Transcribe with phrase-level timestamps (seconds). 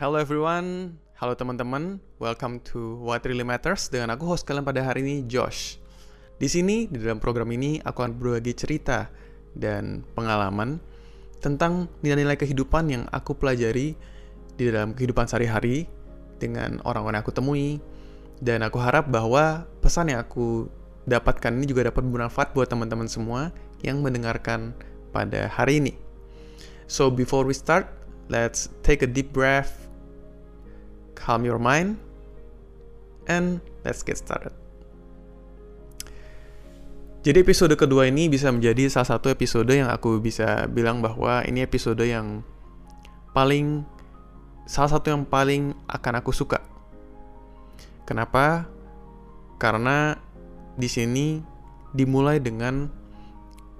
[0.00, 5.04] Hello everyone, halo teman-teman, welcome to What Really Matters dengan aku host kalian pada hari
[5.04, 5.76] ini Josh.
[6.40, 9.12] Di sini di dalam program ini aku akan berbagi cerita
[9.52, 10.80] dan pengalaman
[11.44, 13.92] tentang nilai-nilai kehidupan yang aku pelajari
[14.56, 15.84] di dalam kehidupan sehari-hari
[16.40, 17.76] dengan orang-orang yang aku temui
[18.40, 20.72] dan aku harap bahwa pesan yang aku
[21.04, 23.52] dapatkan ini juga dapat bermanfaat buat teman-teman semua
[23.84, 24.72] yang mendengarkan
[25.12, 25.92] pada hari ini.
[26.88, 27.84] So before we start,
[28.32, 29.79] let's take a deep breath
[31.20, 32.00] calm your mind,
[33.28, 34.56] and let's get started.
[37.20, 41.60] Jadi episode kedua ini bisa menjadi salah satu episode yang aku bisa bilang bahwa ini
[41.60, 42.40] episode yang
[43.36, 43.84] paling
[44.64, 46.64] salah satu yang paling akan aku suka.
[48.08, 48.64] Kenapa?
[49.60, 50.16] Karena
[50.80, 51.44] di sini
[51.92, 52.88] dimulai dengan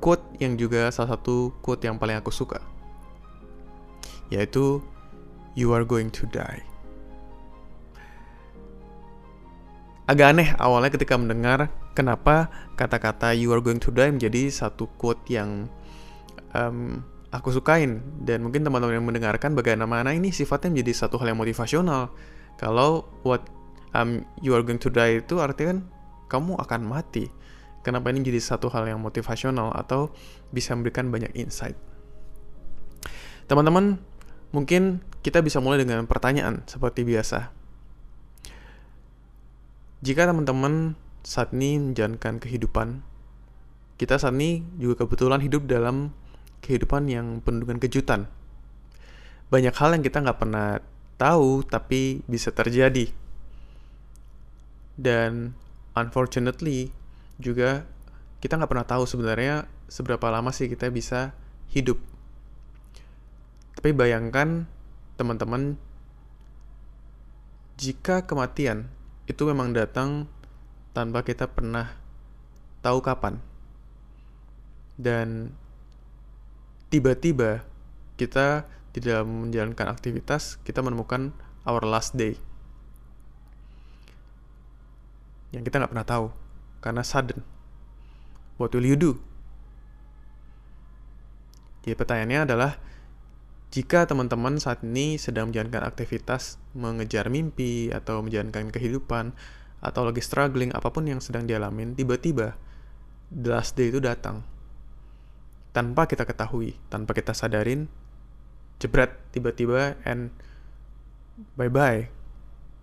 [0.04, 2.60] quote yang juga salah satu quote yang paling aku suka.
[4.28, 4.84] Yaitu
[5.56, 6.69] you are going to die.
[10.10, 15.22] Agak aneh awalnya ketika mendengar kenapa kata-kata you are going to die menjadi satu quote
[15.30, 15.70] yang
[16.50, 18.02] um, aku sukain.
[18.18, 22.10] Dan mungkin teman-teman yang mendengarkan bagaimana ini sifatnya menjadi satu hal yang motivasional.
[22.58, 23.46] Kalau what
[23.94, 25.80] um, you are going to die itu artinya kan
[26.26, 27.30] kamu akan mati.
[27.86, 30.10] Kenapa ini jadi satu hal yang motivasional atau
[30.50, 31.78] bisa memberikan banyak insight?
[33.46, 34.02] Teman-teman
[34.50, 37.59] mungkin kita bisa mulai dengan pertanyaan seperti biasa
[40.00, 43.04] jika teman-teman saat ini menjalankan kehidupan,
[44.00, 46.16] kita saat ini juga kebetulan hidup dalam
[46.64, 48.24] kehidupan yang penuh dengan kejutan.
[49.52, 50.80] Banyak hal yang kita nggak pernah
[51.20, 53.12] tahu, tapi bisa terjadi.
[54.96, 55.52] Dan
[55.92, 56.88] unfortunately,
[57.36, 57.84] juga
[58.40, 61.36] kita nggak pernah tahu sebenarnya seberapa lama sih kita bisa
[61.76, 62.00] hidup.
[63.76, 64.64] Tapi bayangkan,
[65.20, 65.76] teman-teman,
[67.76, 68.88] jika kematian
[69.30, 70.26] itu memang datang
[70.90, 71.94] tanpa kita pernah
[72.82, 73.38] tahu kapan.
[74.98, 75.54] Dan
[76.90, 77.62] tiba-tiba
[78.18, 81.30] kita tidak menjalankan aktivitas, kita menemukan
[81.62, 82.34] our last day.
[85.54, 86.26] Yang kita nggak pernah tahu,
[86.82, 87.46] karena sudden.
[88.58, 89.14] What will you do?
[91.86, 92.76] Jadi pertanyaannya adalah,
[93.70, 99.30] jika teman-teman saat ini sedang menjalankan aktivitas mengejar mimpi atau menjalankan kehidupan
[99.78, 102.58] atau lagi struggling apa pun yang sedang dialamin, tiba-tiba
[103.30, 104.42] the last day itu datang.
[105.70, 107.86] Tanpa kita ketahui, tanpa kita sadarin,
[108.82, 110.34] jebret tiba-tiba and
[111.54, 112.10] bye-bye.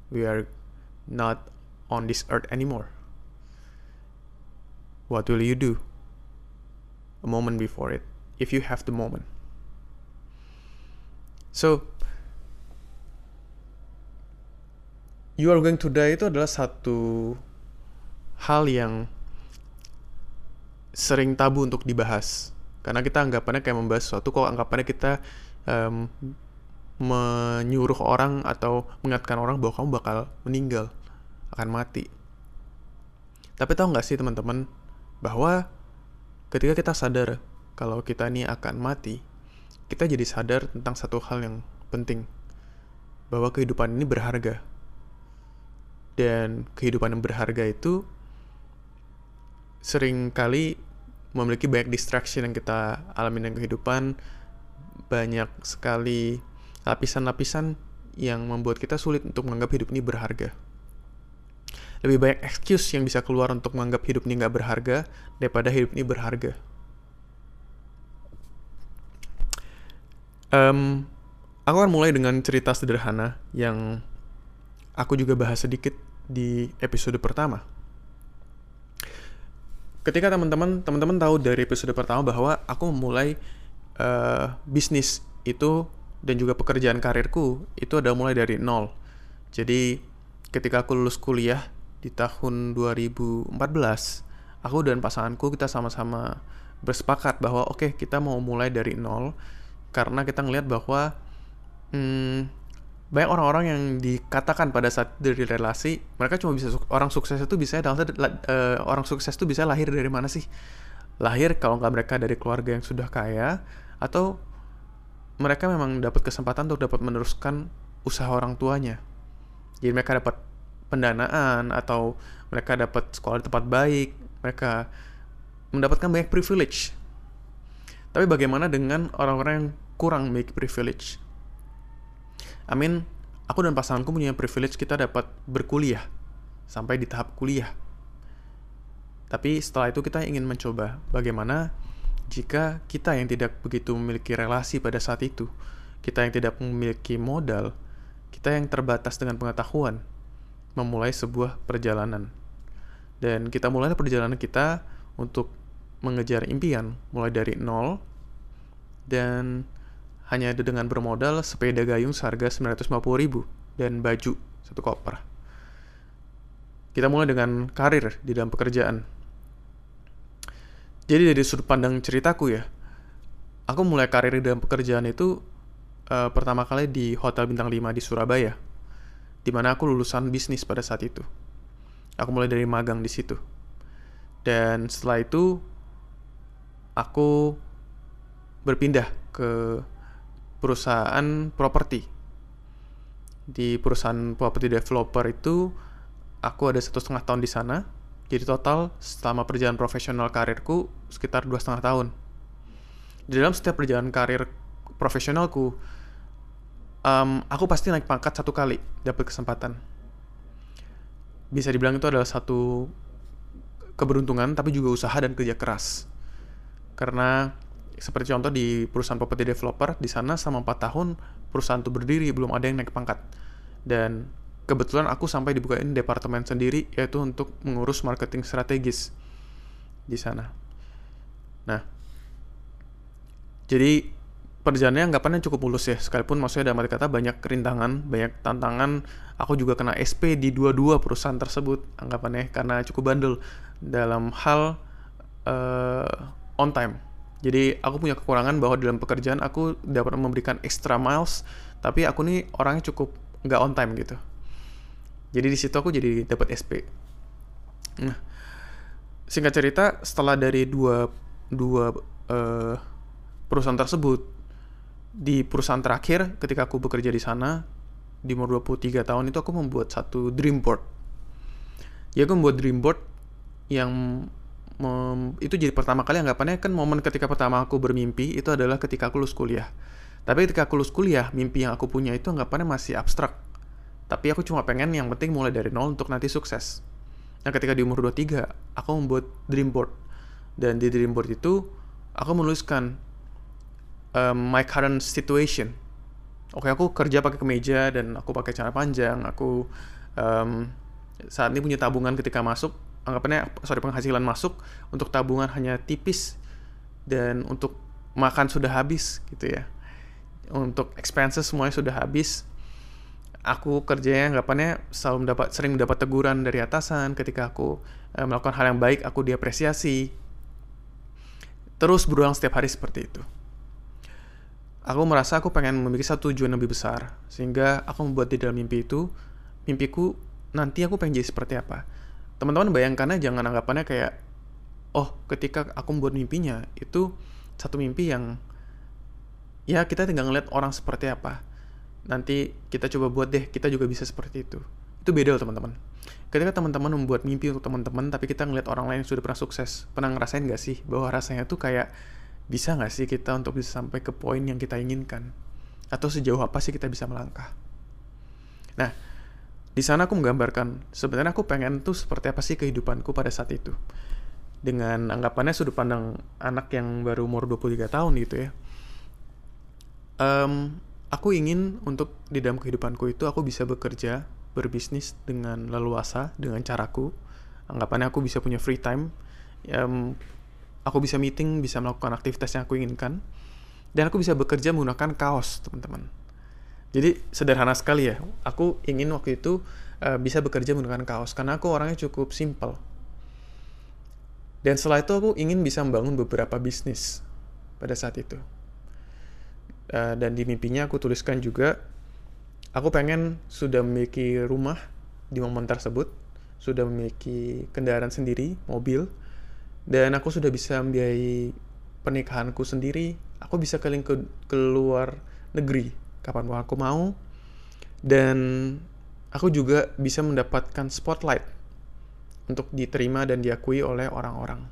[0.07, 0.47] We are
[1.03, 1.51] not
[1.91, 2.95] on this earth anymore.
[5.11, 5.83] What will you do?
[7.23, 8.07] A moment before it,
[8.39, 9.27] if you have the moment.
[11.57, 11.89] So,
[15.41, 17.33] you are going to die itu adalah satu
[18.45, 19.09] hal yang
[20.93, 22.53] sering tabu untuk dibahas.
[22.85, 25.17] Karena kita anggapannya kayak membahas sesuatu kok anggapannya kita
[25.65, 26.05] um,
[27.01, 30.85] menyuruh orang atau mengingatkan orang bahwa kamu bakal meninggal,
[31.57, 32.05] akan mati.
[33.57, 34.69] Tapi tahu nggak sih teman-teman
[35.25, 35.65] bahwa
[36.53, 37.41] ketika kita sadar
[37.73, 39.25] kalau kita ini akan mati,
[39.87, 41.55] kita jadi sadar tentang satu hal yang
[41.87, 42.27] penting
[43.31, 44.59] bahwa kehidupan ini berharga.
[46.17, 48.03] Dan kehidupan yang berharga itu
[49.79, 50.75] sering kali
[51.31, 54.17] memiliki banyak distraction yang kita alami dengan kehidupan
[55.07, 56.41] banyak sekali
[56.83, 57.77] lapisan-lapisan
[58.17, 60.49] yang membuat kita sulit untuk menganggap hidup ini berharga.
[62.01, 64.97] Lebih banyak excuse yang bisa keluar untuk menganggap hidup ini nggak berharga
[65.37, 66.57] daripada hidup ini berharga
[70.47, 71.03] Um,
[71.67, 73.99] aku akan mulai dengan cerita sederhana yang
[74.95, 75.91] aku juga bahas sedikit
[76.31, 77.67] di episode pertama.
[80.07, 83.35] Ketika teman-teman teman-teman tahu dari episode pertama bahwa aku memulai
[83.99, 85.83] uh, bisnis itu
[86.23, 88.95] dan juga pekerjaan karirku itu ada mulai dari nol.
[89.51, 89.99] Jadi
[90.55, 91.67] ketika aku lulus kuliah
[91.99, 93.51] di tahun 2014,
[94.63, 96.39] aku dan pasanganku kita sama-sama
[96.79, 99.35] bersepakat bahwa oke okay, kita mau mulai dari nol
[99.95, 101.15] karena kita ngelihat bahwa
[101.95, 102.49] hmm,
[103.07, 107.79] banyak orang-orang yang dikatakan pada saat dari relasi mereka cuma bisa orang sukses itu bisa
[107.79, 110.43] dalam uh, orang sukses itu bisa lahir dari mana sih?
[111.23, 113.63] Lahir kalau nggak mereka dari keluarga yang sudah kaya
[113.97, 114.35] atau
[115.39, 117.71] mereka memang dapat kesempatan untuk dapat meneruskan
[118.03, 118.99] usaha orang tuanya.
[119.79, 120.35] Jadi mereka dapat
[120.91, 122.19] pendanaan atau
[122.51, 124.09] mereka dapat sekolah di tempat baik
[124.43, 124.87] mereka
[125.71, 126.95] mendapatkan banyak privilege
[128.17, 131.21] tapi bagaimana dengan orang-orang yang kurang memiliki privilege.
[132.65, 133.05] I mean,
[133.45, 136.01] aku dan pasanganku punya privilege kita dapat berkuliah
[136.65, 137.77] sampai di tahap kuliah.
[139.29, 141.69] Tapi setelah itu kita ingin mencoba bagaimana
[142.33, 145.45] jika kita yang tidak begitu memiliki relasi pada saat itu,
[146.01, 147.77] kita yang tidak memiliki modal,
[148.33, 150.01] kita yang terbatas dengan pengetahuan,
[150.73, 152.33] memulai sebuah perjalanan.
[153.21, 154.81] Dan kita mulai perjalanan kita
[155.21, 155.53] untuk
[156.01, 157.97] mengejar impian, mulai dari nol,
[159.07, 159.65] dan
[160.27, 163.47] hanya dengan bermodal sepeda gayung seharga 950 ribu
[163.79, 164.35] dan baju
[164.67, 165.23] satu koper.
[166.91, 169.05] Kita mulai dengan karir di dalam pekerjaan.
[171.07, 172.67] Jadi dari sudut pandang ceritaku ya,
[173.69, 175.39] aku mulai karir di dalam pekerjaan itu
[176.11, 178.53] uh, pertama kali di Hotel Bintang 5 di Surabaya,
[179.45, 181.23] di mana aku lulusan bisnis pada saat itu.
[182.19, 183.39] Aku mulai dari magang di situ.
[184.43, 185.61] Dan setelah itu,
[186.97, 187.53] aku
[188.65, 189.85] berpindah ke
[190.57, 192.01] perusahaan properti.
[193.45, 195.69] Di perusahaan properti developer itu,
[196.41, 197.85] aku ada satu setengah tahun di sana.
[198.27, 202.07] Jadi total selama perjalanan profesional karirku sekitar dua setengah tahun.
[203.23, 204.51] Di dalam setiap perjalanan karir
[204.99, 205.77] profesionalku,
[207.07, 209.79] um, aku pasti naik pangkat satu kali dapat kesempatan.
[211.47, 212.91] Bisa dibilang itu adalah satu
[213.95, 216.16] keberuntungan, tapi juga usaha dan kerja keras.
[216.97, 217.53] Karena
[217.97, 221.07] seperti contoh di perusahaan property developer di sana selama 4 tahun
[221.49, 223.21] perusahaan itu berdiri belum ada yang naik pangkat.
[223.85, 224.27] Dan
[224.67, 229.15] kebetulan aku sampai dibukain departemen sendiri yaitu untuk mengurus marketing strategis
[230.03, 230.51] di sana.
[231.65, 231.81] Nah
[233.67, 234.03] jadi
[234.63, 239.07] perjalanannya anggapannya cukup mulus ya sekalipun maksudnya dalam arti kata banyak kerintangan banyak tantangan.
[239.39, 243.33] Aku juga kena SP di dua-dua perusahaan tersebut anggapannya karena cukup bandel.
[243.77, 244.81] Dalam hal
[245.45, 247.07] uh, on time
[247.37, 251.45] jadi aku punya kekurangan bahwa dalam pekerjaan aku dapat memberikan extra miles,
[251.85, 253.13] tapi aku nih orangnya cukup
[253.45, 254.17] nggak on time gitu.
[255.37, 256.81] Jadi di situ aku jadi dapat SP.
[258.01, 258.17] Nah,
[259.29, 261.05] singkat cerita setelah dari dua
[261.53, 261.93] dua
[262.33, 262.75] uh,
[263.45, 264.33] perusahaan tersebut
[265.13, 267.61] di perusahaan terakhir ketika aku bekerja di sana
[268.17, 270.81] di umur 23 tahun itu aku membuat satu dream board.
[272.17, 272.97] Ya aku membuat dream board
[273.69, 274.25] yang
[274.77, 279.09] mem, itu jadi pertama kali anggapannya kan momen ketika pertama aku bermimpi itu adalah ketika
[279.09, 279.69] aku lulus kuliah.
[280.27, 283.39] Tapi ketika aku lulus kuliah, mimpi yang aku punya itu anggapannya masih abstrak.
[284.07, 286.83] Tapi aku cuma pengen yang penting mulai dari nol untuk nanti sukses.
[287.43, 288.43] Nah ketika di umur 23,
[288.75, 289.91] aku membuat dream board.
[290.57, 291.63] Dan di dream board itu,
[292.11, 292.97] aku menuliskan
[294.11, 295.71] um, my current situation.
[296.55, 299.23] Oke, aku kerja pakai kemeja dan aku pakai celana panjang.
[299.27, 299.67] Aku
[300.15, 300.71] um,
[301.27, 302.75] saat ini punya tabungan ketika masuk
[303.07, 304.59] anggapannya sorry penghasilan masuk
[304.91, 306.35] untuk tabungan hanya tipis
[307.07, 307.79] dan untuk
[308.19, 309.63] makan sudah habis gitu ya.
[310.51, 312.43] Untuk expenses semuanya sudah habis.
[313.47, 317.79] Aku kerjanya anggapannya selalu mendapat sering mendapat teguran dari atasan ketika aku
[318.11, 320.11] eh, melakukan hal yang baik aku diapresiasi.
[321.79, 323.21] Terus berulang setiap hari seperti itu.
[324.83, 328.83] Aku merasa aku pengen memiliki satu tujuan lebih besar sehingga aku membuat di dalam mimpi
[328.83, 329.07] itu
[329.67, 330.15] mimpiku
[330.55, 331.83] nanti aku pengen jadi seperti apa
[332.37, 334.17] teman-teman bayangkan aja jangan anggapannya kayak
[334.93, 337.13] oh ketika aku membuat mimpinya itu
[337.57, 338.37] satu mimpi yang
[339.67, 341.43] ya kita tinggal ngeliat orang seperti apa.
[342.07, 344.61] Nanti kita coba buat deh kita juga bisa seperti itu.
[345.03, 345.75] Itu beda loh teman-teman.
[346.31, 349.87] Ketika teman-teman membuat mimpi untuk teman-teman tapi kita ngeliat orang lain yang sudah pernah sukses
[349.91, 351.91] pernah ngerasain gak sih bahwa rasanya tuh kayak
[352.47, 355.35] bisa gak sih kita untuk bisa sampai ke poin yang kita inginkan?
[355.91, 357.51] Atau sejauh apa sih kita bisa melangkah?
[358.79, 359.06] Nah
[359.77, 363.77] di sana aku menggambarkan sebenarnya aku pengen tuh seperti apa sih kehidupanku pada saat itu.
[364.57, 368.49] Dengan anggapannya sudut pandang anak yang baru umur 23 tahun gitu ya.
[370.17, 370.81] Um,
[371.13, 374.25] aku ingin untuk di dalam kehidupanku itu aku bisa bekerja,
[374.57, 377.13] berbisnis dengan leluasa, dengan caraku.
[377.69, 379.13] Anggapannya aku bisa punya free time.
[379.69, 380.17] Um,
[380.89, 383.21] aku bisa meeting, bisa melakukan aktivitas yang aku inginkan.
[383.93, 386.09] Dan aku bisa bekerja menggunakan kaos, teman-teman
[386.97, 388.17] jadi sederhana sekali ya.
[388.41, 389.61] Aku ingin waktu itu
[390.01, 392.73] uh, bisa bekerja menggunakan kaos karena aku orangnya cukup simple.
[394.65, 397.21] Dan setelah itu aku ingin bisa membangun beberapa bisnis
[397.77, 398.41] pada saat itu.
[399.93, 401.77] Uh, dan di mimpinya aku tuliskan juga,
[402.73, 404.81] aku pengen sudah memiliki rumah
[405.29, 406.09] di momen tersebut,
[406.57, 409.05] sudah memiliki kendaraan sendiri, mobil,
[409.85, 411.53] dan aku sudah bisa membiayai
[412.01, 413.13] pernikahanku sendiri.
[413.37, 414.17] Aku bisa keliling ke,
[414.57, 415.21] luar
[415.53, 417.15] negeri kapan aku mau
[418.03, 418.37] dan
[419.31, 421.47] aku juga bisa mendapatkan spotlight
[422.51, 424.63] untuk diterima dan diakui oleh orang-orang.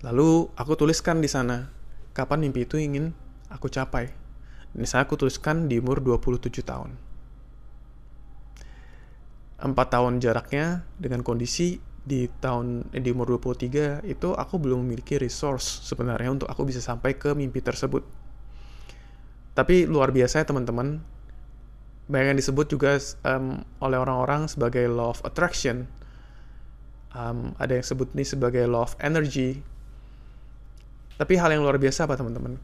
[0.00, 1.68] Lalu aku tuliskan di sana
[2.16, 3.12] kapan mimpi itu ingin
[3.52, 4.08] aku capai.
[4.72, 6.90] Ini saya aku tuliskan di umur 27 tahun.
[9.60, 15.20] Empat tahun jaraknya dengan kondisi di tahun eh, di umur 23 itu aku belum memiliki
[15.20, 18.19] resource sebenarnya untuk aku bisa sampai ke mimpi tersebut.
[19.60, 21.04] Tapi luar biasa ya teman-teman.
[22.08, 22.96] Banyak yang disebut juga
[23.28, 25.84] um, oleh orang-orang sebagai law of attraction.
[27.12, 29.60] Um, ada yang sebut ini sebagai law of energy.
[31.20, 32.56] Tapi hal yang luar biasa apa teman-teman?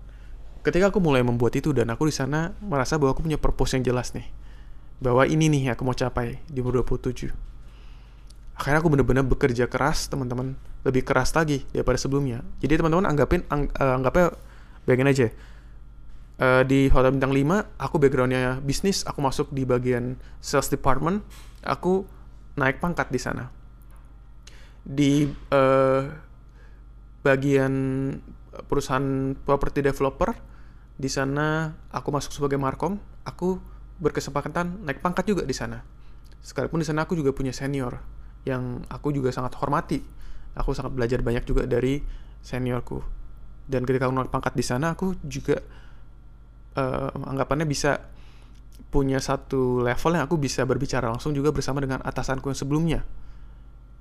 [0.65, 3.85] Ketika aku mulai membuat itu dan aku di sana merasa bahwa aku punya purpose yang
[3.85, 4.25] jelas nih.
[5.05, 7.47] Bahwa ini nih aku mau capai di umur 27
[8.57, 13.69] akhirnya aku bener-bener bekerja keras teman-teman lebih keras lagi daripada sebelumnya jadi teman-teman anggapin ang,
[13.77, 14.33] uh, anggapnya
[14.89, 15.27] bayangin aja
[16.41, 21.23] uh, di hotel bintang 5 aku backgroundnya bisnis aku masuk di bagian sales department
[21.63, 22.07] aku
[22.57, 23.53] naik pangkat di sana
[24.87, 26.03] di uh,
[27.27, 27.75] bagian
[28.71, 30.33] perusahaan property developer
[30.97, 33.61] di sana aku masuk sebagai markom aku
[34.01, 35.83] berkesempatan naik pangkat juga di sana
[36.41, 38.17] sekalipun di sana aku juga punya senior
[38.47, 39.99] yang aku juga sangat hormati.
[40.57, 42.01] Aku sangat belajar banyak juga dari
[42.41, 43.03] seniorku.
[43.67, 45.61] Dan ketika aku naik pangkat di sana, aku juga
[46.77, 48.05] uh, anggapannya bisa
[48.93, 53.01] punya satu level yang aku bisa berbicara langsung juga bersama dengan atasanku yang sebelumnya.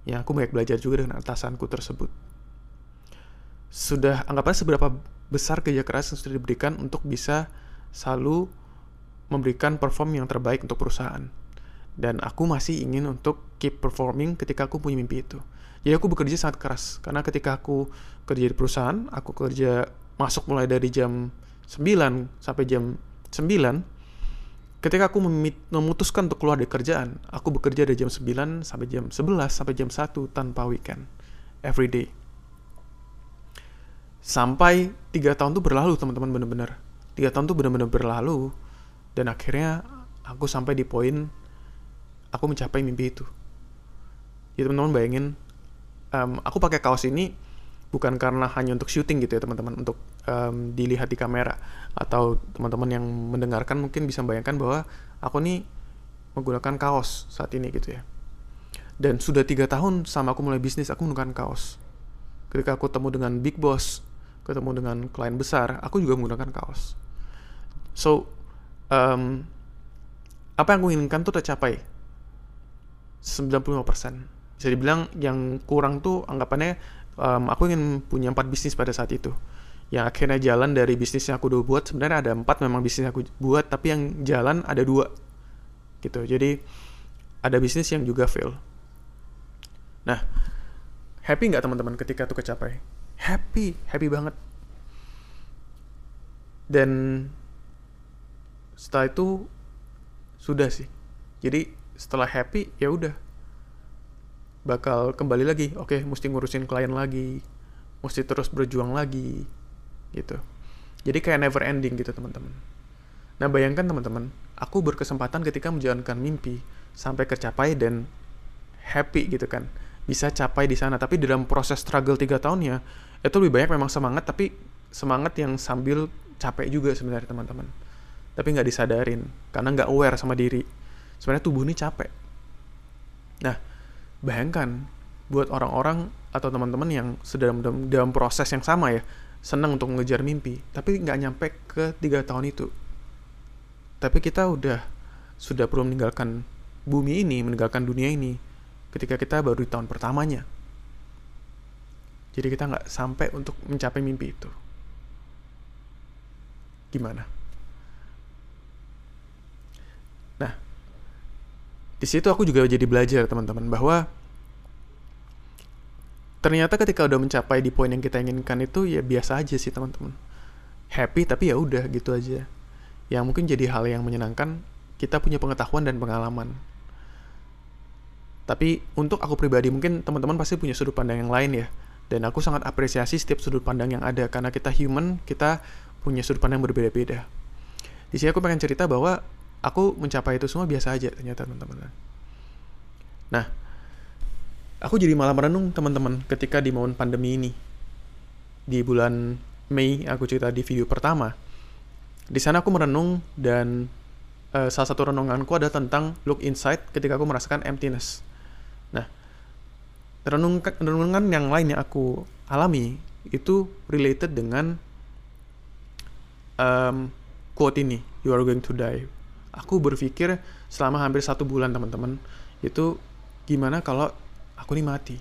[0.06, 2.12] Yang aku banyak belajar juga dengan atasanku tersebut.
[3.74, 4.88] Sudah anggapannya seberapa
[5.34, 7.50] besar kerja keras yang sudah diberikan untuk bisa
[7.90, 8.46] selalu
[9.34, 11.26] memberikan perform yang terbaik untuk perusahaan
[11.96, 15.40] dan aku masih ingin untuk keep performing ketika aku punya mimpi itu.
[15.88, 17.88] Jadi aku bekerja sangat keras karena ketika aku
[18.28, 19.88] kerja di perusahaan, aku kerja
[20.20, 21.32] masuk mulai dari jam
[21.70, 22.98] 9 sampai jam
[23.30, 23.42] 9.
[24.82, 25.18] Ketika aku
[25.74, 29.90] memutuskan untuk keluar dari kerjaan, aku bekerja dari jam 9 sampai jam 11 sampai jam
[29.90, 31.10] 1 tanpa weekend.
[31.66, 32.08] Every day.
[34.22, 36.78] Sampai 3 tahun tuh berlalu teman-teman bener-bener.
[37.18, 38.54] 3 tahun tuh bener-bener berlalu
[39.16, 39.82] dan akhirnya
[40.28, 41.30] aku sampai di poin
[42.36, 43.24] aku mencapai mimpi itu
[44.60, 45.26] ya teman-teman bayangin
[46.12, 47.32] um, aku pakai kaos ini
[47.96, 49.96] bukan karena hanya untuk syuting gitu ya teman-teman untuk
[50.28, 51.56] um, dilihat di kamera.
[51.96, 54.84] Atau teman-teman yang mendengarkan mungkin bisa bayangkan bahwa
[55.24, 55.64] aku nih
[56.36, 58.04] menggunakan kaos saat ini gitu ya.
[59.00, 61.80] Dan sudah tiga tahun sama aku mulai bisnis aku menggunakan kaos.
[62.52, 64.04] Ketika aku ketemu dengan big boss
[64.46, 66.94] ketemu dengan klien besar aku juga menggunakan kaos.
[67.98, 68.30] So
[68.94, 69.48] um,
[70.60, 71.82] apa yang aku inginkan tuh tercapai.
[73.26, 74.62] 95%.
[74.62, 76.78] Bisa dibilang yang kurang tuh anggapannya
[77.20, 79.32] um, aku ingin punya empat bisnis pada saat itu.
[79.94, 83.14] Yang akhirnya jalan dari bisnis yang aku udah buat sebenarnya ada empat memang bisnis yang
[83.14, 85.14] aku buat tapi yang jalan ada dua
[86.02, 86.26] gitu.
[86.26, 86.58] Jadi
[87.46, 88.58] ada bisnis yang juga fail.
[90.06, 90.22] Nah,
[91.26, 92.82] happy nggak teman-teman ketika itu kecapai?
[93.18, 94.36] Happy, happy banget.
[96.66, 96.90] Dan
[98.74, 99.46] setelah itu
[100.42, 100.90] sudah sih.
[101.46, 103.14] Jadi setelah happy ya udah
[104.66, 105.72] bakal kembali lagi.
[105.78, 107.40] Oke okay, mesti ngurusin klien lagi
[108.02, 109.46] mesti terus berjuang lagi
[110.14, 110.38] gitu.
[111.06, 112.50] Jadi kayak never ending gitu teman-teman.
[113.38, 116.62] Nah bayangkan teman-teman aku berkesempatan ketika menjalankan mimpi
[116.98, 118.10] sampai kecapai dan
[118.82, 119.70] happy gitu kan.
[120.06, 120.98] Bisa capai di sana.
[120.98, 122.82] Tapi dalam proses struggle tiga tahunnya
[123.22, 124.54] itu lebih banyak memang semangat tapi
[124.94, 126.10] semangat yang sambil
[126.42, 127.70] capek juga sebenarnya teman-teman.
[128.34, 130.62] Tapi nggak disadarin karena nggak aware sama diri.
[131.22, 132.10] Sebenarnya tubuh ini capek.
[133.42, 133.56] Nah,
[134.26, 134.90] bayangkan
[135.30, 139.02] buat orang-orang atau teman-teman yang sedang dalam, dalam proses yang sama ya,
[139.46, 142.68] senang untuk mengejar mimpi, tapi nggak nyampe ke tiga tahun itu.
[144.02, 144.82] Tapi kita udah
[145.38, 146.42] sudah perlu meninggalkan
[146.84, 148.36] bumi ini, meninggalkan dunia ini,
[148.90, 150.42] ketika kita baru di tahun pertamanya.
[152.36, 154.50] Jadi kita nggak sampai untuk mencapai mimpi itu.
[156.92, 157.45] Gimana?
[161.96, 164.06] Di situ aku juga jadi belajar teman-teman bahwa
[166.44, 170.12] ternyata ketika udah mencapai di poin yang kita inginkan itu ya biasa aja sih teman-teman.
[170.92, 172.46] Happy tapi ya udah gitu aja.
[173.10, 174.60] Yang mungkin jadi hal yang menyenangkan
[175.00, 176.54] kita punya pengetahuan dan pengalaman.
[178.46, 181.68] Tapi untuk aku pribadi mungkin teman-teman pasti punya sudut pandang yang lain ya.
[182.06, 185.66] Dan aku sangat apresiasi setiap sudut pandang yang ada karena kita human kita
[186.06, 187.26] punya sudut pandang berbeda-beda.
[188.14, 189.26] Di sini aku pengen cerita bahwa
[189.66, 191.90] aku mencapai itu semua biasa aja ternyata teman-teman.
[193.34, 193.50] Nah
[194.78, 197.52] aku jadi malah merenung teman-teman ketika di momen pandemi ini.
[198.66, 199.42] Di bulan
[199.74, 201.34] Mei aku cerita di video pertama.
[202.30, 203.90] Di sana aku merenung dan
[204.54, 208.22] uh, salah satu renunganku ada tentang look inside ketika aku merasakan emptiness.
[208.94, 209.10] Nah
[210.22, 213.02] renungan renungan yang lain yang aku alami
[213.34, 214.78] itu related dengan
[216.62, 217.10] um,
[217.58, 219.10] quote ini, you are going to die.
[219.56, 220.36] Aku berpikir
[220.68, 222.20] selama hampir satu bulan teman-teman,
[222.60, 223.00] itu
[223.48, 224.12] gimana kalau
[224.60, 225.16] aku ini mati?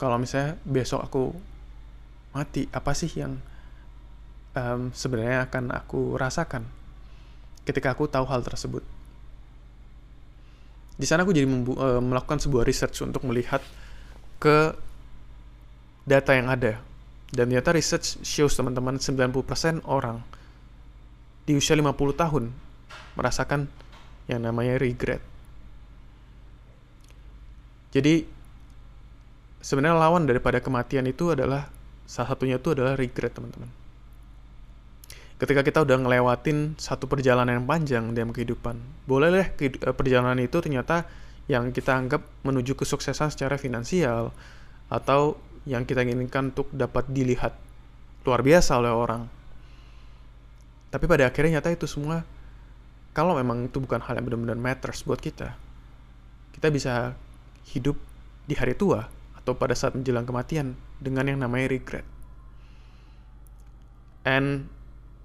[0.00, 1.36] Kalau misalnya besok aku
[2.32, 3.36] mati, apa sih yang
[4.56, 6.64] um, sebenarnya akan aku rasakan
[7.68, 8.80] ketika aku tahu hal tersebut?
[10.98, 13.60] Di sana aku jadi uh, melakukan sebuah research untuk melihat
[14.40, 14.72] ke
[16.08, 16.80] data yang ada.
[17.28, 20.24] Dan ternyata research shows teman-teman 90% orang
[21.44, 22.44] di usia 50 tahun
[23.14, 23.66] merasakan
[24.28, 25.20] yang namanya regret.
[27.92, 28.28] Jadi
[29.64, 31.72] sebenarnya lawan daripada kematian itu adalah
[32.04, 33.68] salah satunya itu adalah regret, teman-teman.
[35.38, 38.74] Ketika kita udah ngelewatin satu perjalanan yang panjang dalam kehidupan,
[39.06, 41.06] boleh deh eh, perjalanan itu ternyata
[41.46, 44.34] yang kita anggap menuju kesuksesan secara finansial
[44.92, 47.56] atau yang kita inginkan untuk dapat dilihat
[48.26, 49.22] luar biasa oleh orang.
[50.88, 52.24] Tapi pada akhirnya nyata itu semua
[53.18, 55.58] kalau memang itu bukan hal yang benar-benar matters buat kita,
[56.54, 57.18] kita bisa
[57.74, 57.98] hidup
[58.46, 62.06] di hari tua atau pada saat menjelang kematian dengan yang namanya regret.
[64.22, 64.70] And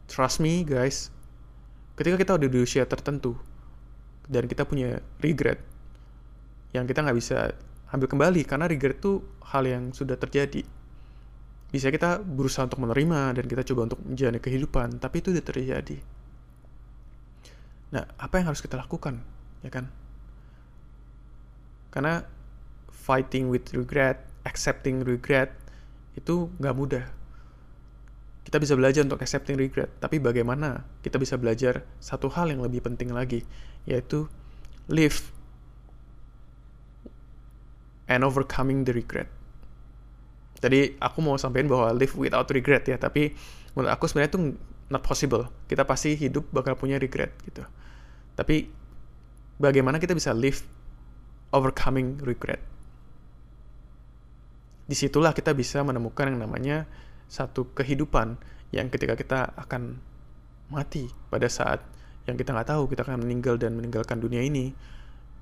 [0.09, 1.13] trust me guys,
[1.93, 3.38] ketika kita udah di usia tertentu
[4.25, 5.62] dan kita punya regret
[6.73, 7.53] yang kita nggak bisa
[7.93, 9.21] ambil kembali karena regret itu
[9.53, 10.65] hal yang sudah terjadi.
[11.69, 15.97] Bisa kita berusaha untuk menerima dan kita coba untuk menjalani kehidupan, tapi itu sudah terjadi.
[17.93, 19.21] Nah, apa yang harus kita lakukan,
[19.62, 19.85] ya kan?
[21.93, 22.25] Karena
[22.89, 25.53] fighting with regret, accepting regret
[26.17, 27.05] itu nggak mudah.
[28.43, 32.81] Kita bisa belajar untuk accepting regret, tapi bagaimana kita bisa belajar satu hal yang lebih
[32.81, 33.45] penting lagi,
[33.85, 34.25] yaitu
[34.89, 35.29] live
[38.09, 39.29] and overcoming the regret.
[40.57, 43.38] Tadi aku mau sampaikan bahwa live without regret ya, tapi
[43.77, 44.41] menurut aku sebenarnya itu
[44.93, 45.50] not possible.
[45.65, 47.65] Kita pasti hidup bakal punya regret gitu.
[48.38, 48.69] Tapi
[49.57, 50.62] bagaimana kita bisa live
[51.49, 52.62] overcoming regret?
[54.86, 56.86] Di situlah kita bisa menemukan yang namanya
[57.25, 58.38] satu kehidupan
[58.69, 59.97] yang ketika kita akan
[60.69, 61.82] mati pada saat
[62.29, 64.71] yang kita nggak tahu kita akan meninggal dan meninggalkan dunia ini,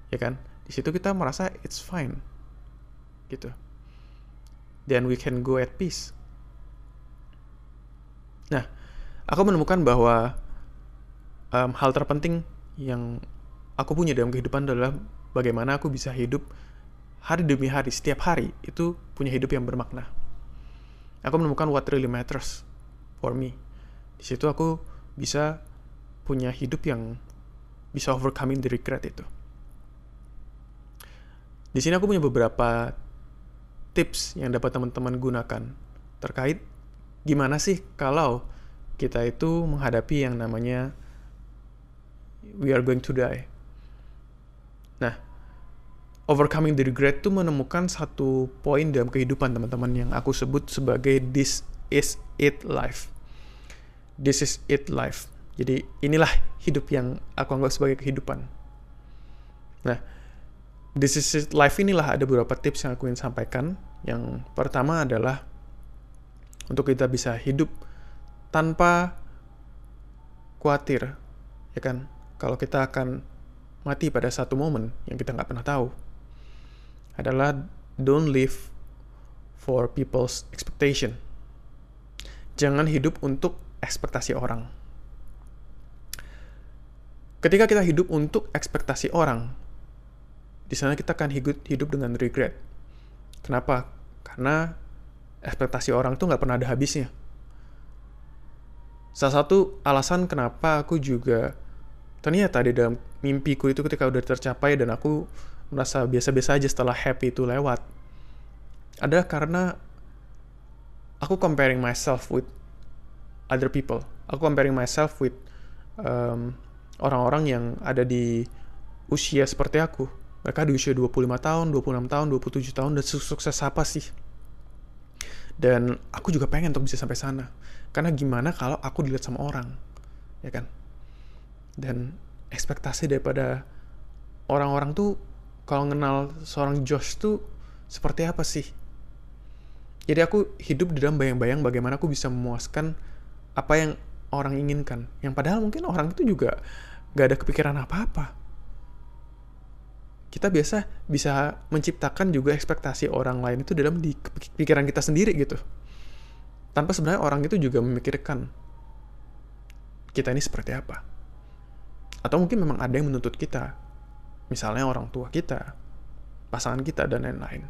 [0.10, 0.40] ya kan?
[0.66, 2.18] Di situ kita merasa it's fine,
[3.32, 3.48] gitu
[4.84, 6.12] then we can go at peace
[8.52, 8.68] nah
[9.28, 10.38] aku menemukan bahwa
[11.54, 12.46] um, hal terpenting
[12.80, 13.22] yang
[13.78, 14.96] aku punya dalam kehidupan adalah
[15.36, 16.46] bagaimana aku bisa hidup
[17.22, 20.10] hari demi hari setiap hari itu punya hidup yang bermakna.
[21.22, 22.66] Aku menemukan what really matters
[23.22, 23.54] for me.
[24.18, 24.82] Di situ aku
[25.14, 25.62] bisa
[26.26, 27.22] punya hidup yang
[27.94, 29.22] bisa overcoming the regret itu.
[31.72, 32.92] Di sini aku punya beberapa
[33.94, 35.64] tips yang dapat teman-teman gunakan
[36.24, 36.64] terkait
[37.28, 38.48] gimana sih kalau
[39.02, 40.94] kita itu menghadapi yang namanya
[42.62, 43.50] we are going to die.
[45.02, 45.18] Nah,
[46.30, 51.66] overcoming the regret itu menemukan satu poin dalam kehidupan teman-teman yang aku sebut sebagai this
[51.90, 53.10] is it life.
[54.22, 55.26] This is it life.
[55.58, 56.30] Jadi inilah
[56.62, 58.46] hidup yang aku anggap sebagai kehidupan.
[59.82, 59.98] Nah,
[60.92, 63.80] This is it life inilah ada beberapa tips yang aku ingin sampaikan.
[64.04, 65.48] Yang pertama adalah
[66.68, 67.72] untuk kita bisa hidup
[68.52, 69.16] tanpa
[70.60, 71.18] khawatir,
[71.74, 72.06] ya kan?
[72.38, 73.24] Kalau kita akan
[73.82, 75.90] mati pada satu momen yang kita nggak pernah tahu,
[77.18, 77.56] adalah
[77.98, 78.70] don't live
[79.58, 81.18] for people's expectation.
[82.60, 84.70] Jangan hidup untuk ekspektasi orang.
[87.42, 89.50] Ketika kita hidup untuk ekspektasi orang,
[90.70, 91.34] di sana kita akan
[91.66, 92.54] hidup dengan regret.
[93.42, 93.90] Kenapa?
[94.22, 94.78] Karena
[95.42, 97.10] ekspektasi orang tuh nggak pernah ada habisnya.
[99.12, 101.56] Salah satu alasan kenapa aku juga
[102.24, 105.28] ternyata di dalam mimpiku itu ketika udah tercapai dan aku
[105.74, 107.82] merasa biasa-biasa aja setelah happy itu lewat
[109.02, 109.74] adalah karena
[111.18, 112.46] aku comparing myself with
[113.52, 114.06] other people.
[114.32, 115.36] Aku comparing myself with
[116.00, 116.56] um,
[117.02, 118.48] orang-orang yang ada di
[119.12, 120.08] usia seperti aku
[120.42, 124.06] mereka di usia 25 tahun, 26 tahun, 27 tahun, dan sukses apa sih?
[125.54, 127.46] Dan aku juga pengen untuk bisa sampai sana.
[127.92, 129.68] Karena gimana kalau aku dilihat sama orang,
[130.44, 130.66] ya kan?
[131.76, 132.16] Dan
[132.52, 133.68] ekspektasi daripada
[134.48, 135.20] orang-orang tuh
[135.68, 137.44] kalau kenal seorang Josh tuh
[137.92, 138.68] seperti apa sih?
[140.08, 142.96] Jadi aku hidup di dalam bayang-bayang bagaimana aku bisa memuaskan
[143.56, 143.92] apa yang
[144.32, 145.12] orang inginkan.
[145.20, 146.60] Yang padahal mungkin orang itu juga
[147.16, 148.42] gak ada kepikiran apa-apa
[150.32, 154.16] kita biasa bisa menciptakan juga ekspektasi orang lain itu dalam di
[154.56, 155.60] pikiran kita sendiri gitu.
[156.72, 158.48] Tanpa sebenarnya orang itu juga memikirkan
[160.12, 161.04] kita ini seperti apa.
[162.22, 163.76] Atau mungkin memang ada yang menuntut kita,
[164.48, 165.74] misalnya orang tua kita,
[166.54, 167.66] pasangan kita, dan lain-lain.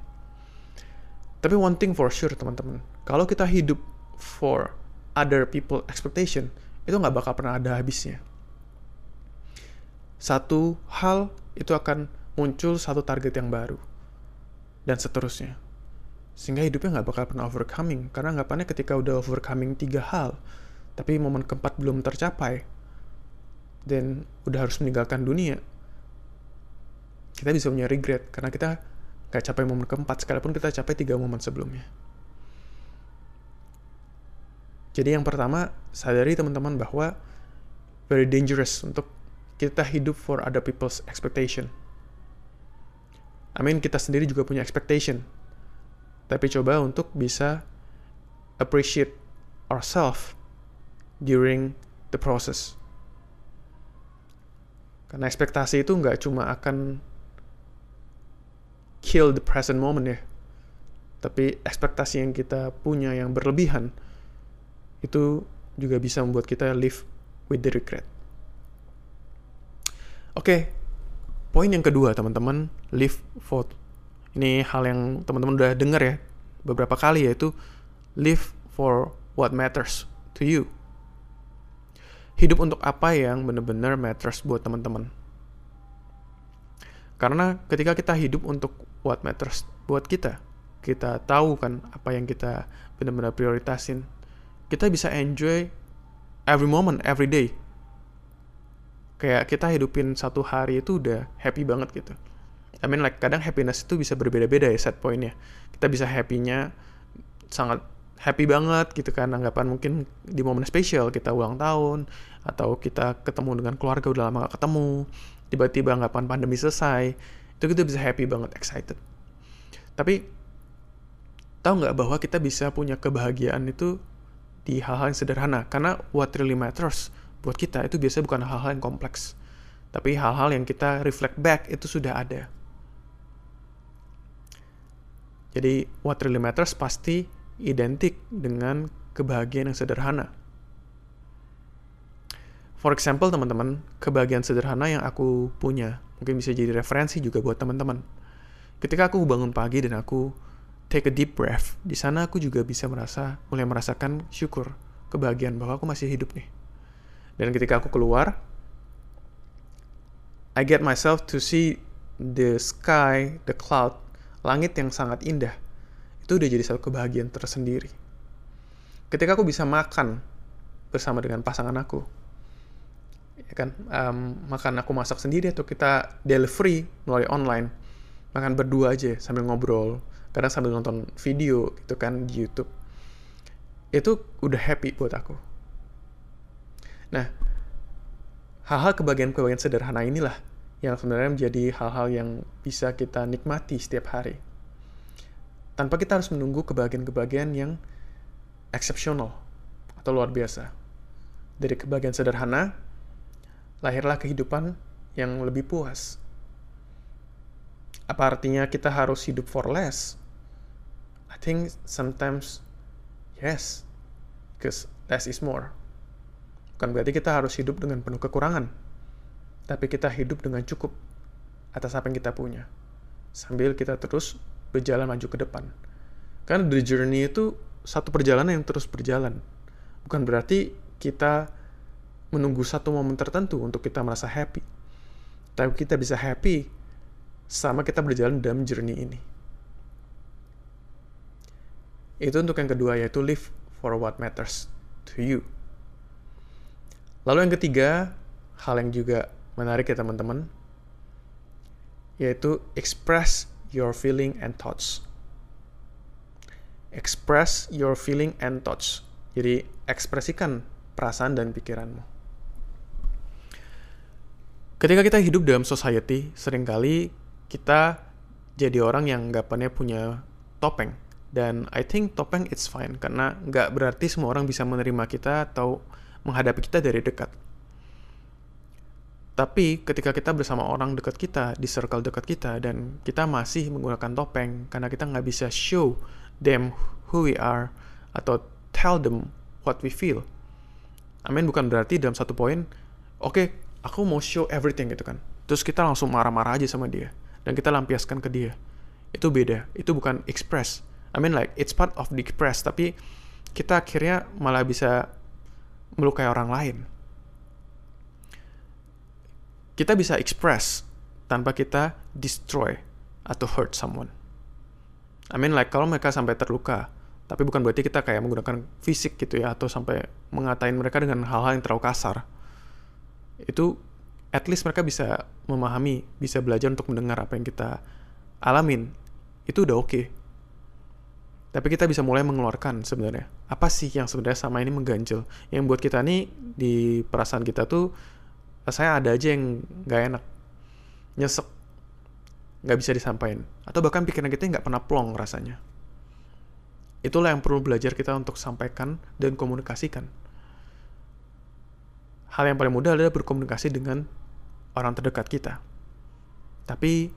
[1.41, 3.81] Tapi one thing for sure, teman-teman, kalau kita hidup
[4.21, 4.77] for
[5.17, 6.53] other people expectation,
[6.85, 8.21] itu nggak bakal pernah ada habisnya.
[10.21, 12.05] Satu hal itu akan
[12.37, 13.81] muncul satu target yang baru,
[14.85, 15.57] dan seterusnya.
[16.41, 20.41] Sehingga hidupnya nggak bakal pernah overcoming, karena anggapannya ketika udah overcoming tiga hal,
[20.97, 22.65] tapi momen keempat belum tercapai,
[23.85, 25.61] dan udah harus meninggalkan dunia,
[27.37, 28.81] kita bisa punya regret, karena kita
[29.29, 31.85] nggak capai momen keempat, sekalipun kita capai tiga momen sebelumnya.
[34.97, 37.21] Jadi yang pertama, sadari teman-teman bahwa
[38.09, 39.05] very dangerous untuk
[39.61, 41.69] kita hidup for other people's expectation.
[43.53, 45.21] I mean, kita sendiri juga punya expectation.
[46.31, 47.67] Tapi coba untuk bisa
[48.55, 49.11] appreciate
[49.67, 50.31] ourselves
[51.19, 51.75] during
[52.15, 52.79] the process.
[55.11, 57.03] Karena ekspektasi itu nggak cuma akan
[59.03, 60.19] kill the present moment ya.
[61.19, 63.91] Tapi ekspektasi yang kita punya yang berlebihan,
[65.03, 65.43] itu
[65.75, 67.03] juga bisa membuat kita live
[67.51, 68.07] with the regret.
[70.31, 70.59] Oke, okay,
[71.51, 73.67] poin yang kedua teman-teman, live for
[74.37, 76.15] ini hal yang teman-teman udah dengar ya
[76.61, 77.51] beberapa kali yaitu
[78.15, 80.67] live for what matters to you.
[82.39, 85.11] Hidup untuk apa yang benar-benar matters buat teman-teman.
[87.21, 88.73] Karena ketika kita hidup untuk
[89.05, 90.41] what matters buat kita,
[90.81, 92.65] kita tahu kan apa yang kita
[92.97, 94.01] benar-benar prioritasin
[94.71, 95.67] kita bisa enjoy
[96.47, 97.51] every moment, every day.
[99.19, 102.15] Kayak kita hidupin satu hari itu udah happy banget gitu.
[102.81, 105.37] I mean like kadang happiness itu bisa berbeda-beda ya set pointnya.
[105.73, 106.73] Kita bisa happy-nya
[107.53, 107.85] sangat
[108.21, 112.05] happy banget gitu kan anggapan mungkin di momen spesial kita ulang tahun
[112.45, 114.89] atau kita ketemu dengan keluarga udah lama gak ketemu
[115.49, 117.17] tiba-tiba anggapan pandemi selesai
[117.57, 118.97] itu kita bisa happy banget excited.
[119.93, 120.25] Tapi
[121.61, 124.01] tahu nggak bahwa kita bisa punya kebahagiaan itu
[124.65, 125.69] di hal-hal yang sederhana?
[125.69, 129.33] Karena what really matters buat kita itu biasanya bukan hal-hal yang kompleks
[129.91, 132.47] tapi hal-hal yang kita reflect back itu sudah ada
[135.51, 137.27] jadi what really matters pasti
[137.61, 140.31] identik dengan kebahagiaan yang sederhana
[142.79, 148.01] for example teman-teman kebahagiaan sederhana yang aku punya mungkin bisa jadi referensi juga buat teman-teman
[148.81, 150.33] ketika aku bangun pagi dan aku
[150.91, 154.75] take a deep breath, di sana aku juga bisa merasa mulai merasakan syukur,
[155.07, 156.51] kebahagiaan bahwa aku masih hidup nih.
[157.39, 158.35] Dan ketika aku keluar,
[160.51, 161.79] I get myself to see
[162.19, 163.95] the sky, the cloud,
[164.41, 165.53] langit yang sangat indah.
[166.25, 167.89] Itu udah jadi satu kebahagiaan tersendiri.
[169.11, 170.23] Ketika aku bisa makan
[170.89, 171.99] bersama dengan pasangan aku,
[173.41, 177.67] ya kan, um, makan aku masak sendiri atau kita delivery melalui online,
[178.31, 179.99] makan berdua aja sambil ngobrol,
[180.31, 182.67] kadang sambil nonton video gitu kan di YouTube
[183.91, 185.35] itu udah happy buat aku
[187.11, 187.27] nah
[188.71, 190.39] hal-hal kebahagiaan-kebahagiaan sederhana inilah
[190.81, 192.29] yang sebenarnya menjadi hal-hal yang
[192.65, 194.41] bisa kita nikmati setiap hari.
[195.77, 197.71] Tanpa kita harus menunggu kebahagiaan-kebahagiaan yang
[198.73, 199.33] eksepsional
[200.01, 200.73] atau luar biasa.
[201.61, 202.73] Dari kebahagiaan sederhana
[203.85, 204.73] lahirlah kehidupan
[205.13, 206.17] yang lebih puas.
[208.09, 210.17] Apa artinya kita harus hidup for less?
[211.29, 212.65] I think sometimes
[213.37, 213.85] yes,
[214.57, 215.69] because less is more.
[216.75, 218.67] Bukan berarti kita harus hidup dengan penuh kekurangan,
[219.71, 220.91] tapi kita hidup dengan cukup
[221.71, 222.67] atas apa yang kita punya,
[223.31, 224.35] sambil kita terus
[224.75, 225.63] berjalan maju ke depan.
[226.43, 227.55] Karena the journey itu
[227.87, 229.39] satu perjalanan yang terus berjalan.
[230.03, 231.47] Bukan berarti kita
[232.35, 234.59] menunggu satu momen tertentu untuk kita merasa happy.
[235.55, 236.67] Tapi kita bisa happy
[237.47, 239.19] sama kita berjalan dalam journey ini.
[242.19, 243.47] Itu untuk yang kedua yaitu live
[243.79, 244.67] for what matters
[245.07, 245.39] to you.
[247.23, 247.89] Lalu yang ketiga,
[248.67, 250.47] hal yang juga menarik ya teman-teman,
[252.21, 255.03] yaitu express your feeling and thoughts.
[256.91, 259.01] Express your feeling and thoughts.
[259.31, 262.03] Jadi ekspresikan perasaan dan pikiranmu.
[264.75, 267.13] Ketika kita hidup dalam society, sering kali
[267.47, 268.01] kita
[268.59, 270.25] jadi orang yang anggapannya punya
[270.59, 270.97] topeng
[271.31, 275.79] dan I think topeng it's fine karena nggak berarti semua orang bisa menerima kita atau
[276.27, 277.31] menghadapi kita dari dekat.
[279.31, 284.11] Tapi ketika kita bersama orang dekat kita, di circle dekat kita, dan kita masih menggunakan
[284.11, 285.95] topeng karena kita nggak bisa show
[286.43, 286.75] them
[287.09, 287.71] who we are
[288.11, 288.43] atau
[288.75, 289.31] tell them
[289.63, 290.27] what we feel,
[291.23, 292.67] I mean bukan berarti dalam satu poin,
[293.23, 293.45] oke, okay,
[293.87, 295.17] aku mau show everything gitu kan.
[295.47, 297.13] Terus kita langsung marah-marah aja sama dia
[297.47, 298.51] dan kita lampiaskan ke dia.
[299.11, 299.67] Itu beda.
[299.75, 300.83] Itu bukan express.
[301.11, 302.95] I mean like it's part of the express, tapi
[303.51, 305.11] kita akhirnya malah bisa
[305.99, 306.77] melukai orang lain.
[309.75, 310.83] Kita bisa express
[311.31, 312.75] tanpa kita destroy
[313.23, 314.11] atau hurt someone.
[315.31, 316.91] I mean like kalau mereka sampai terluka,
[317.31, 320.03] tapi bukan berarti kita kayak menggunakan fisik gitu ya atau sampai
[320.35, 322.27] mengatain mereka dengan hal-hal yang terlalu kasar.
[323.39, 323.79] Itu
[324.35, 327.79] at least mereka bisa memahami, bisa belajar untuk mendengar apa yang kita
[328.43, 328.91] alamin.
[329.47, 329.87] Itu udah oke.
[329.87, 330.03] Okay.
[331.51, 333.27] Tapi kita bisa mulai mengeluarkan sebenarnya.
[333.51, 335.27] Apa sih yang sebenarnya sama ini mengganjel?
[335.51, 337.91] Yang buat kita nih di perasaan kita tuh,
[338.69, 340.23] saya ada aja yang gak enak.
[341.17, 341.47] Nyesek.
[342.61, 343.41] Gak bisa disampaikan.
[343.65, 345.57] Atau bahkan pikiran kita nggak pernah plong rasanya.
[347.01, 350.05] Itulah yang perlu belajar kita untuk sampaikan dan komunikasikan.
[352.37, 354.05] Hal yang paling mudah adalah berkomunikasi dengan
[354.77, 355.57] orang terdekat kita.
[356.69, 357.09] Tapi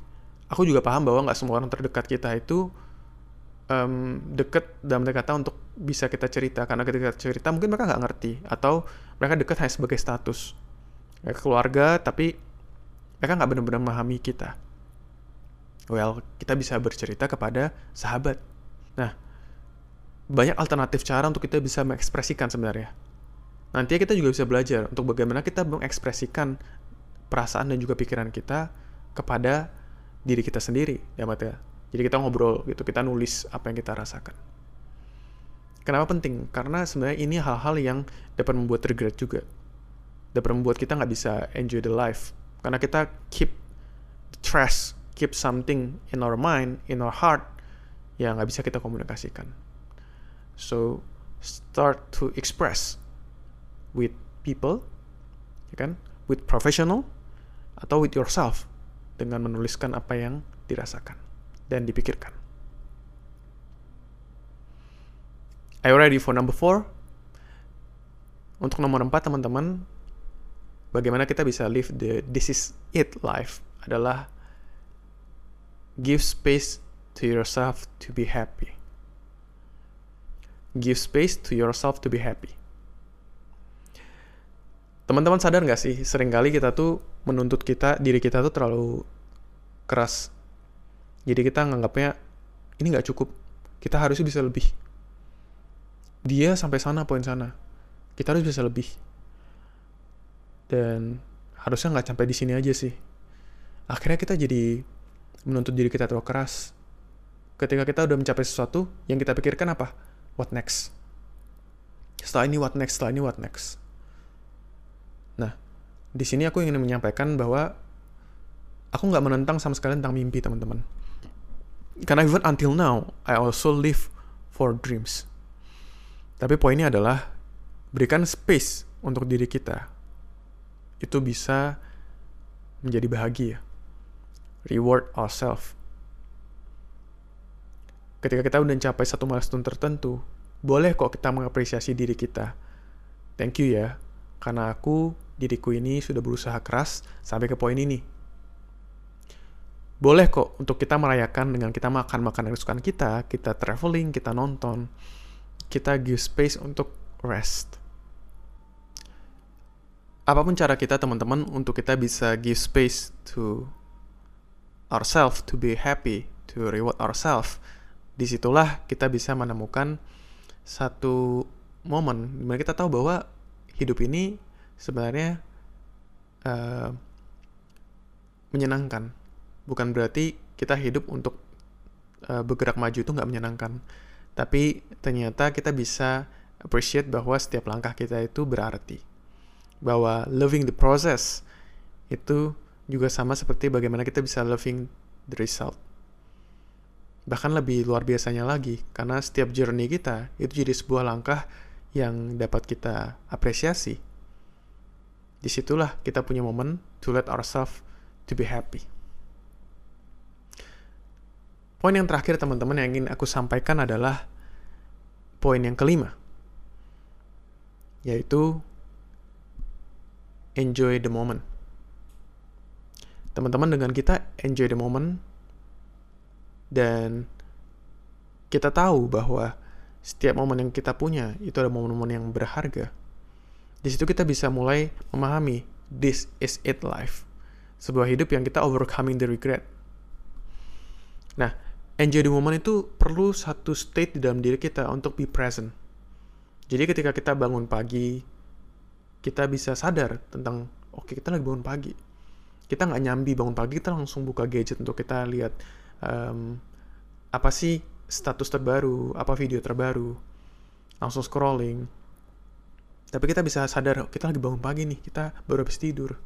[0.49, 2.73] aku juga paham bahwa nggak semua orang terdekat kita itu
[3.69, 8.33] um, deket dalam kata untuk bisa kita cerita karena ketika cerita mungkin mereka nggak ngerti
[8.47, 8.87] atau
[9.19, 10.55] mereka dekat hanya sebagai status
[11.25, 12.37] mereka keluarga tapi
[13.19, 14.55] mereka nggak benar-benar memahami kita
[15.89, 18.39] well kita bisa bercerita kepada sahabat
[18.95, 19.17] nah
[20.29, 22.93] banyak alternatif cara untuk kita bisa mengekspresikan sebenarnya
[23.75, 26.61] nanti kita juga bisa belajar untuk bagaimana kita mengekspresikan
[27.33, 28.71] perasaan dan juga pikiran kita
[29.17, 29.73] kepada
[30.23, 31.59] diri kita sendiri ya mata
[31.95, 34.35] jadi kita ngobrol gitu, kita nulis apa yang kita rasakan.
[35.87, 36.51] Kenapa penting?
[36.51, 37.99] Karena sebenarnya ini hal-hal yang
[38.35, 39.47] dapat membuat regret juga.
[40.35, 42.35] Dapat membuat kita nggak bisa enjoy the life.
[42.61, 43.55] Karena kita keep
[44.35, 47.47] the trash, keep something in our mind, in our heart,
[48.19, 49.55] yang nggak bisa kita komunikasikan.
[50.59, 51.07] So,
[51.39, 52.99] start to express
[53.95, 54.83] with people,
[55.75, 55.91] ya kan?
[56.27, 57.07] With professional,
[57.79, 58.67] atau with yourself,
[59.19, 61.19] dengan menuliskan apa yang dirasakan
[61.71, 62.33] dan dipikirkan.
[65.85, 66.89] Are you ready for number four?
[68.57, 69.85] Untuk nomor empat, teman-teman,
[70.95, 74.31] bagaimana kita bisa live the this is it life adalah
[75.99, 76.79] give space
[77.19, 78.79] to yourself to be happy.
[80.75, 82.55] Give space to yourself to be happy.
[85.05, 89.05] Teman-teman sadar nggak sih, sering kali kita tuh menuntut kita, diri kita tuh terlalu
[89.85, 90.35] keras
[91.25, 92.21] jadi kita nganggapnya
[92.81, 93.33] ini nggak cukup.
[93.81, 94.65] Kita harusnya bisa lebih.
[96.25, 97.57] Dia sampai sana poin sana.
[98.17, 98.89] Kita harus bisa lebih.
[100.71, 101.21] Dan
[101.61, 102.93] harusnya nggak sampai di sini aja sih.
[103.89, 104.81] Akhirnya kita jadi
[105.45, 106.73] menuntut diri kita terlalu keras.
[107.61, 109.95] Ketika kita udah mencapai sesuatu, yang kita pikirkan apa?
[110.35, 110.91] What next?
[112.19, 112.99] Setelah ini what next?
[112.99, 113.79] Setelah ini what next?
[115.39, 115.55] Nah,
[116.11, 117.77] di sini aku ingin menyampaikan bahwa
[118.91, 120.83] aku nggak menentang sama sekali tentang mimpi, teman-teman
[122.03, 124.11] karena even until now I also live
[124.51, 125.31] for dreams
[126.43, 127.31] tapi poinnya adalah
[127.95, 129.87] berikan space untuk diri kita
[130.99, 131.79] itu bisa
[132.85, 133.57] menjadi bahagia.
[134.69, 135.75] Reward ourselves
[138.25, 140.17] ketika kita udah mencapai satu milestone tertentu
[140.65, 142.57] boleh kok kita mengapresiasi diri kita.
[143.37, 144.01] Thank you ya
[144.41, 148.01] karena aku diriku ini sudah berusaha keras sampai ke poin ini.
[150.01, 154.89] Boleh kok untuk kita merayakan dengan kita makan makanan kesukaan kita, kita traveling, kita nonton,
[155.69, 157.77] kita give space untuk rest.
[160.25, 163.69] Apa pun cara kita teman-teman untuk kita bisa give space to
[164.89, 167.61] ourselves, to be happy, to reward ourselves,
[168.17, 170.01] di situlah kita bisa menemukan
[170.65, 171.45] satu
[171.85, 173.29] momen di mana kita tahu bahwa
[173.77, 174.41] hidup ini
[174.81, 175.45] sebenarnya
[176.49, 176.89] uh,
[178.57, 179.13] menyenangkan.
[179.69, 181.37] Bukan berarti kita hidup untuk
[182.33, 183.77] uh, bergerak maju itu nggak menyenangkan.
[184.33, 186.33] Tapi ternyata kita bisa
[186.65, 189.14] appreciate bahwa setiap langkah kita itu berarti
[189.85, 191.45] bahwa loving the process
[192.09, 192.57] itu
[192.89, 194.89] juga sama seperti bagaimana kita bisa loving
[195.29, 195.77] the result
[197.25, 201.45] bahkan lebih luar biasanya lagi karena setiap journey kita itu jadi sebuah langkah
[201.97, 203.97] yang dapat kita apresiasi
[205.41, 207.81] di situlah kita punya momen to let ourselves
[208.29, 208.85] to be happy
[211.85, 214.25] Poin yang terakhir teman-teman yang ingin aku sampaikan adalah
[215.37, 216.17] poin yang kelima.
[218.09, 218.65] Yaitu
[220.55, 221.43] enjoy the moment.
[223.35, 225.19] Teman-teman dengan kita enjoy the moment
[226.71, 227.27] dan
[228.51, 229.59] kita tahu bahwa
[230.05, 232.95] setiap momen yang kita punya itu adalah momen-momen yang berharga.
[233.83, 237.27] Di situ kita bisa mulai memahami this is it life.
[237.83, 239.67] Sebuah hidup yang kita overcoming the regret.
[241.35, 241.53] Nah,
[241.99, 245.75] enjoy the moment itu perlu satu state di dalam diri kita untuk be present.
[246.71, 248.25] Jadi ketika kita bangun pagi,
[249.25, 251.97] kita bisa sadar tentang, oke okay, kita lagi bangun pagi.
[252.69, 255.57] Kita nggak nyambi bangun pagi, kita langsung buka gadget untuk kita lihat
[256.05, 256.61] um,
[257.33, 260.13] apa sih status terbaru, apa video terbaru,
[261.01, 261.89] langsung scrolling.
[263.09, 266.21] Tapi kita bisa sadar, kita lagi bangun pagi nih, kita baru habis tidur.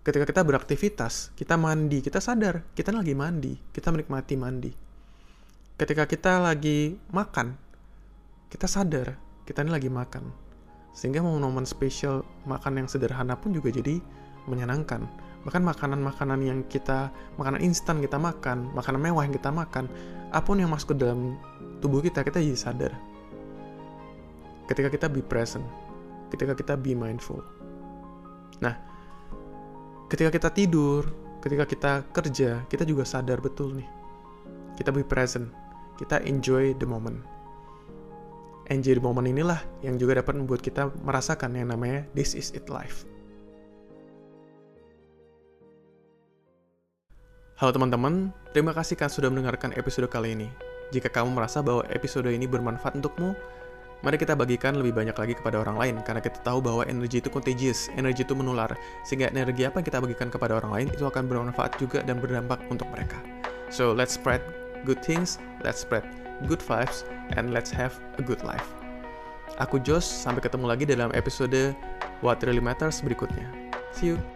[0.00, 4.72] Ketika kita beraktivitas, kita mandi, kita sadar, kita lagi mandi, kita menikmati mandi.
[5.76, 7.58] Ketika kita lagi makan,
[8.48, 10.45] kita sadar, kita ini lagi makan.
[10.96, 14.00] Sehingga momen-momen spesial makan yang sederhana pun juga jadi
[14.48, 15.04] menyenangkan.
[15.44, 19.86] Bahkan makanan-makanan yang kita, makanan instan kita makan, makanan mewah yang kita makan,
[20.32, 21.36] apa pun yang masuk ke dalam
[21.84, 22.92] tubuh kita, kita jadi sadar
[24.66, 25.64] ketika kita be present,
[26.30, 27.42] ketika kita be mindful.
[28.58, 28.74] Nah,
[30.10, 31.06] ketika kita tidur,
[31.42, 33.88] ketika kita kerja, kita juga sadar betul nih.
[34.76, 35.54] Kita be present,
[35.96, 37.35] kita enjoy the moment.
[38.66, 42.66] Enjoy the moment inilah yang juga dapat membuat kita merasakan yang namanya this is it
[42.66, 43.06] life.
[47.56, 50.50] Halo teman-teman, terima kasih kalian sudah mendengarkan episode kali ini.
[50.90, 53.38] Jika kamu merasa bahwa episode ini bermanfaat untukmu,
[54.04, 57.32] Mari kita bagikan lebih banyak lagi kepada orang lain, karena kita tahu bahwa energi itu
[57.32, 58.68] contagious, energi itu menular,
[59.08, 62.60] sehingga energi apa yang kita bagikan kepada orang lain itu akan bermanfaat juga dan berdampak
[62.68, 63.16] untuk mereka.
[63.72, 64.44] So, let's spread
[64.84, 66.04] good things, let's spread
[66.44, 67.08] good vibes,
[67.40, 68.68] and let's have a good life.
[69.56, 71.72] Aku Jos, sampai ketemu lagi dalam episode
[72.20, 73.48] What Really Matters berikutnya.
[73.96, 74.35] See you!